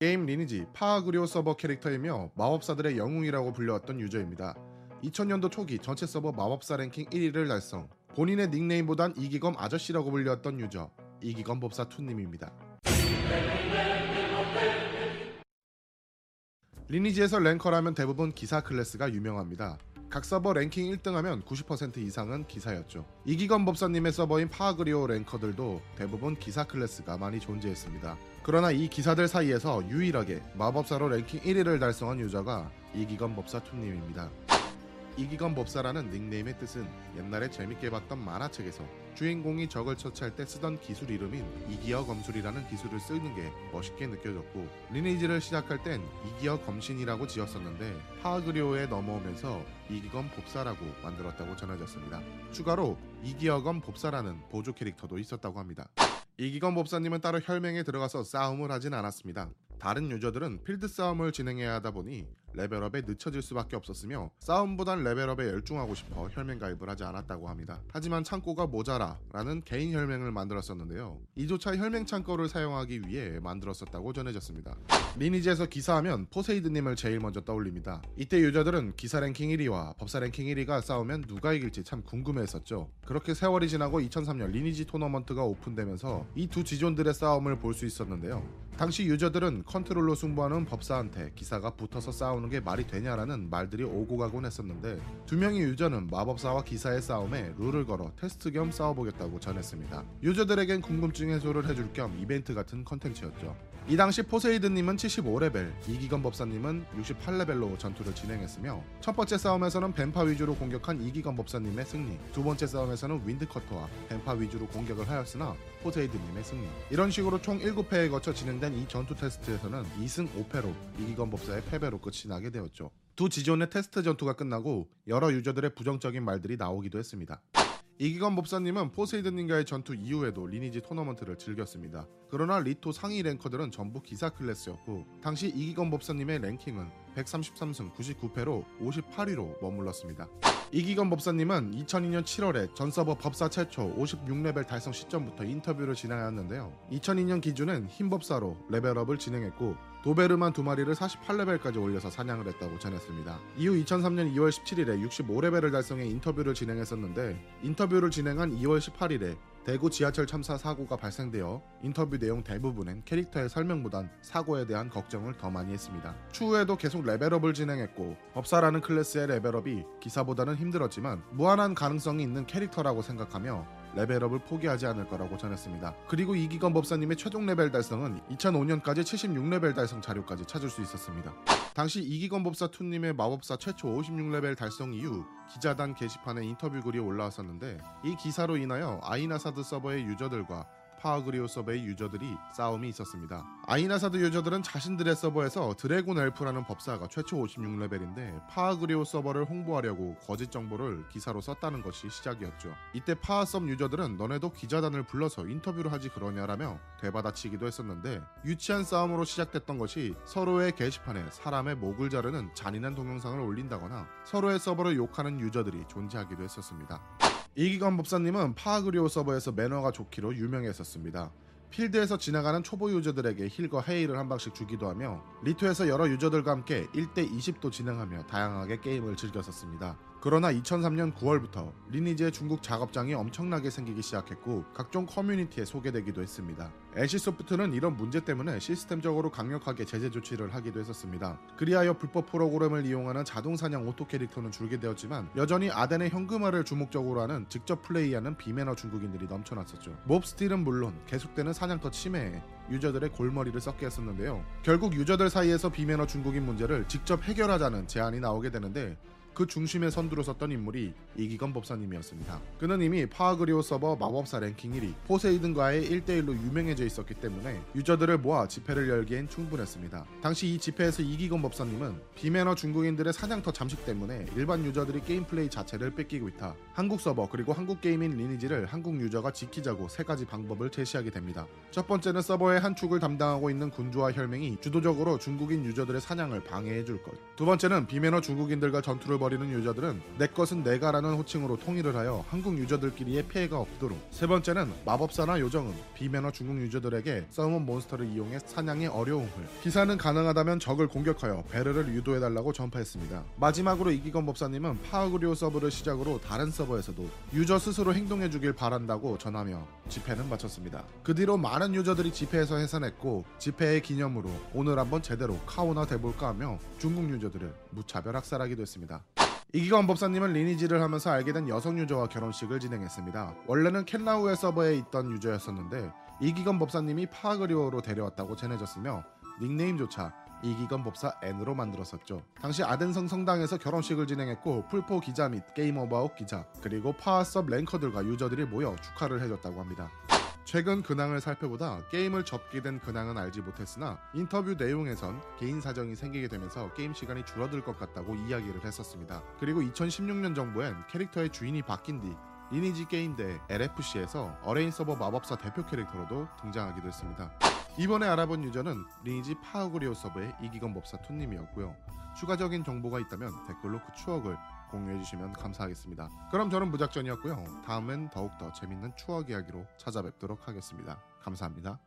[0.00, 4.54] 게임 리니지 파아그리오 서버 캐릭터이며 마법사들의 영웅이라고 불려왔던 유저입니다.
[5.02, 7.88] 2000년도 초기 전체 서버 마법사 랭킹 1위를 달성.
[8.14, 10.88] 본인의 닉네임보단 이기검 아저씨라고 불렸던 유저
[11.20, 12.52] 이기검 법사 two님입니다.
[16.86, 19.78] 리니지에서 ranker라면 대부분 기사 클래스가 유명합니다.
[20.10, 23.04] 각 서버 랭킹 1등하면 90% 이상은 기사였죠.
[23.26, 28.16] 이기검 법사님의 서버인 파아그리오 ranker들도 대부분 기사 클래스가 많이 존재했습니다.
[28.42, 34.30] 그러나 이 기사들 사이에서 유일하게 마법사로 랭킹 1위를 달성한 유저가 이기건 법사 투님입니다.
[35.18, 38.84] 이기건 법사라는 닉네임의 뜻은 옛날에 재밌게 봤던 만화책에서
[39.16, 45.40] 주인공이 적을 처치할 때 쓰던 기술 이름인 이기어 검술이라는 기술을 쓰는 게 멋있게 느껴졌고 리니지를
[45.40, 49.60] 시작할 땐 이기어 검신이라고 지었었는데 파그리오에 넘어오면서
[49.90, 52.22] 이기검 법사라고 만들었다고 전해졌습니다.
[52.52, 55.88] 추가로 이기어검 법사라는 보조 캐릭터도 있었다고 합니다.
[56.36, 59.50] 이기검 법사님은 따로 혈맹에 들어가서 싸움을 하진 않았습니다.
[59.80, 62.26] 다른 유저들은 필드 싸움을 진행해야 하다 보니
[62.62, 67.80] 레벨업에 늦춰질 수밖에 없었으며 싸움보단 레벨업에 열중하고 싶어 혈맹 가입을 하지 않았다고 합니다.
[67.92, 71.18] 하지만 창고가 모자라 라는 개인 혈맹을 만들었었는데요.
[71.36, 74.74] 이조차 혈맹 창고를 사용하기 위해 만들었었다고 전해졌습니다.
[75.16, 78.02] 리니지에서 기사하면 포세이드님을 제일 먼저 떠올립니다.
[78.16, 82.90] 이때 유저들은 기사 랭킹 1위와 법사 랭킹 1위가 싸우면 누가 이길지 참 궁금해했었죠.
[83.04, 88.42] 그렇게 세월이 지나고 2003년 리니지 토너먼트가 오픈되면서 이 두 지존들의 싸움을 볼 수 있었는데요.
[88.76, 95.00] 당시 유저들은 컨트롤로 승부하는 법사한테 기사가 붙어서 싸우는 게 말이 되냐라는 말들이 오고 가곤 했었는데
[95.26, 100.04] 두 명의 유저는 마법사와 기사의 싸움에 룰을 걸어 테스트 겸 싸워보겠다고 전했습니다.
[100.22, 103.67] 유저들에겐 궁금증 해소를 해줄 겸 이벤트 같은 컨텐츠였죠.
[103.90, 111.00] 이 당시 포세이드님은 75레벨, 이기검 법사님은 68레벨로 전투를 진행했으며 첫 번째 싸움에서는 뱀파 위주로 공격한
[111.00, 116.68] 이기검 법사님의 승리, 두 번째 싸움에서는 Wind Cutter와 뱀파 위주로 공격을 하였으나 포세이드님의 승리.
[116.90, 122.24] 이런 식으로 총 7회에 거쳐 진행된 이 전투 테스트에서는 2승 5패로 이기검 법사의 패배로 끝이
[122.26, 122.90] 나게 되었죠.
[123.16, 127.40] 두 지존의 테스트 전투가 끝나고 여러 유저들의 부정적인 말들이 나오기도 했습니다.
[128.00, 132.06] 이기검 법사님은 포세이드님과의 전투 이후에도 리니지 토너먼트를 즐겼습니다.
[132.30, 140.28] 그러나 리토 상위 랭커들은 전부 기사 클래스였고 당시 이기검 법사님의 랭킹은 133승 99패로 58위로 머물렀습니다.
[140.70, 146.72] 이기검 법사님은 2002년 7월에 전 서버 법사 최초 56레벨 달성 시점부터 인터뷰를 진행하였는데요.
[146.92, 153.38] 2002년 기준은 힘 법사로 레벨업을 진행했고 도베르만 두 마리를 48레벨까지 올려서 사냥을 했다고 전했습니다.
[153.56, 160.56] 이후 2003년 2월 17일에 65레벨을 달성해 인터뷰를 진행했었는데 인터뷰를 진행한 2월 18일에 대구 지하철 참사
[160.56, 166.14] 사고가 발생되어 인터뷰 내용 대부분은 캐릭터의 설명보단 사고에 대한 걱정을 더 많이 했습니다.
[166.32, 174.40] 추후에도 계속 레벨업을 진행했고 법사라는 클래스의 레벨업이 기사보다는 힘들었지만 무한한 가능성이 있는 캐릭터라고 생각하며 레벨업을
[174.40, 175.94] 포기하지 않을 거라고 전했습니다.
[176.08, 181.34] 그리고 이기검 법사님의 최종 레벨 달성은 2005년까지 76레벨 달성 자료까지 찾을 수 있었습니다.
[181.74, 188.16] 당시 이기검 법사 투님의 마법사 최초 56레벨 달성 이후 기자단 게시판에 인터뷰 글이 올라왔었는데 이
[188.16, 190.66] 기사로 인하여 아인하사드 서버의 유저들과
[190.98, 193.44] 파아그리오 서버의 유저들이 싸움이 있었습니다.
[193.66, 201.40] 아인하사드 유저들은 자신들의 서버에서 드래곤 엘프라는 법사가 최초 56레벨인데 파아그리오 서버를 홍보하려고 거짓 정보를 기사로
[201.40, 202.74] 썼다는 것이 시작이었죠.
[202.94, 210.14] 이때 파아섭 유저들은 너네도 기자단을 불러서 인터뷰를 하지 그러냐라며 되받아치기도 했었는데 유치한 싸움으로 시작됐던 것이
[210.24, 217.00] 서로의 게시판에 사람의 목을 자르는 잔인한 동영상을 올린다거나 서로의 서버를 욕하는 유저들이 존재하기도 했었습니다.
[217.58, 221.32] 이기검 법사님은 파아그리오 서버에서 매너가 좋기로 유명했었습니다.
[221.70, 227.28] 필드에서 지나가는 초보 유저들에게 heal과 헤이를 한 방씩 주기도 하며 리토에서 여러 유저들과 함께 1대
[227.28, 229.98] 20도 진행하며 다양하게 게임을 즐겼었습니다.
[230.20, 236.72] 그러나 2003년 9월부터 리니지의 중국 작업장이 엄청나게 생기기 시작했고 각종 커뮤니티에 소개되기도 했습니다.
[236.96, 241.38] NC소프트는 이런 문제 때문에 시스템적으로 강력하게 제재 조치를 하기도 했었습니다.
[241.56, 247.46] 그리하여 불법 프로그램을 이용하는 자동 사냥 auto 캐릭터는 줄게 되었지만 여전히 아덴의 현금화를 주목적으로 하는
[247.48, 249.96] 직접 플레이하는 비매너 중국인들이 넘쳐났었죠.
[250.06, 254.44] mob steal은 물론 계속되는 사냥터 침해에 유저들의 골머리를 썩게 했었는데요.
[254.64, 258.98] 결국 유저들 사이에서 비매너 중국인 문제를 직접 해결하자는 제안이 나오게 되는데
[259.38, 262.40] 그 중심에 선두로 섰던 인물이 이기검 법사님이었습니다.
[262.58, 268.88] 그는 이미 파아그리오 서버 마법사 랭킹 1위 포세이든과의 1대1로 유명해져 있었기 때문에 유저들을 모아 집회를
[268.88, 270.04] 열기엔 충분했습니다.
[270.20, 275.92] 당시 이 집회에서 이기검 법사님은 비매너 중국인들의 사냥터 잠식 때문에 일반 유저들이 게임 플레이 자체를
[275.94, 276.56] 뺏기고 있다.
[276.72, 281.46] 한국 서버 그리고 한국 게임인 리니지를 한국 유저가 지키자고 세 가지 방법을 제시하게 됩니다.
[281.70, 287.00] 첫 번째는 서버의 한 축을 담당하고 있는 군주와 혈맹이 주도적으로 중국인 유저들의 사냥을 방해해 줄
[287.04, 287.14] 것.
[287.36, 292.56] 두 번째는 비매너 중국인들과 전투를 벌 버리는 유저들은 내 것은 내가라는 호칭으로 통일을 하여 한국
[292.56, 299.28] 유저들끼리의 피해가 없도록 세 번째는 마법사나 요정은 비매너 중국 유저들에게 summon monster를 이용해 사냥의 어려움을
[299.62, 303.22] 기사는 가능하다면 적을 공격하여 베르를 유도해달라고 전파했습니다.
[303.36, 310.84] 마지막으로 이기검 법사님은 파아그리오 서버를 시작으로 다른 서버에서도 유저 스스로 행동해주길 바란다고 전하며 집회는 마쳤습니다.
[311.02, 317.10] 그 뒤로 많은 유저들이 집회에서 해산했고 집회의 기념으로 오늘 한번 제대로 카오나 돼볼까 하며 중국
[317.10, 319.02] 유저들을 무차별 학살하기도 했습니다.
[319.54, 323.34] 이기검 법사님은 리니지를 하면서 알게 된 여성 유저와 결혼식을 진행했습니다.
[323.46, 325.90] 원래는 켄라우헬 서버에 있던 유저였었는데
[326.20, 329.04] 이기검 법사님이 파아그리오로 데려왔다고 전해졌으며
[329.40, 330.12] 닉네임조차
[330.42, 332.22] 이기검 법사 N으로 만들었었죠.
[332.42, 338.44] 당시 아덴성 성당에서 결혼식을 진행했고 플포 기자 및 게임 오버아웃 기자 그리고 파아섭 랭커들과 유저들이
[338.44, 339.90] 모여 축하를 해줬다고 합니다.
[340.48, 346.72] 최근 근황을 살펴보다 게임을 접게 된 근황은 알지 못했으나 인터뷰 내용에선 개인 사정이 생기게 되면서
[346.72, 349.22] 게임 시간이 줄어들 것 같다고 이야기를 했었습니다.
[349.38, 352.16] 그리고 2016년 정도엔 캐릭터의 주인이 바뀐 뒤
[352.50, 357.30] 리니지 게임 대 LFC에서 어레인 서버 마법사 대표 캐릭터로도 등장하기도 했습니다.
[357.78, 361.76] 이번에 알아본 유저는 리니지 파아그리오 서버의 이기검 법사 투님이었고요.
[362.18, 366.28] 추가적인 정보가 있다면 댓글로 그 추억을 공유해 주시면 감사하겠습니다.
[366.30, 367.62] 그럼 저는 무작전이었고요.
[367.64, 371.00] 다음엔 더욱더 재밌는 추억 이야기로 찾아뵙도록 하겠습니다.
[371.20, 371.78] 감사합니다.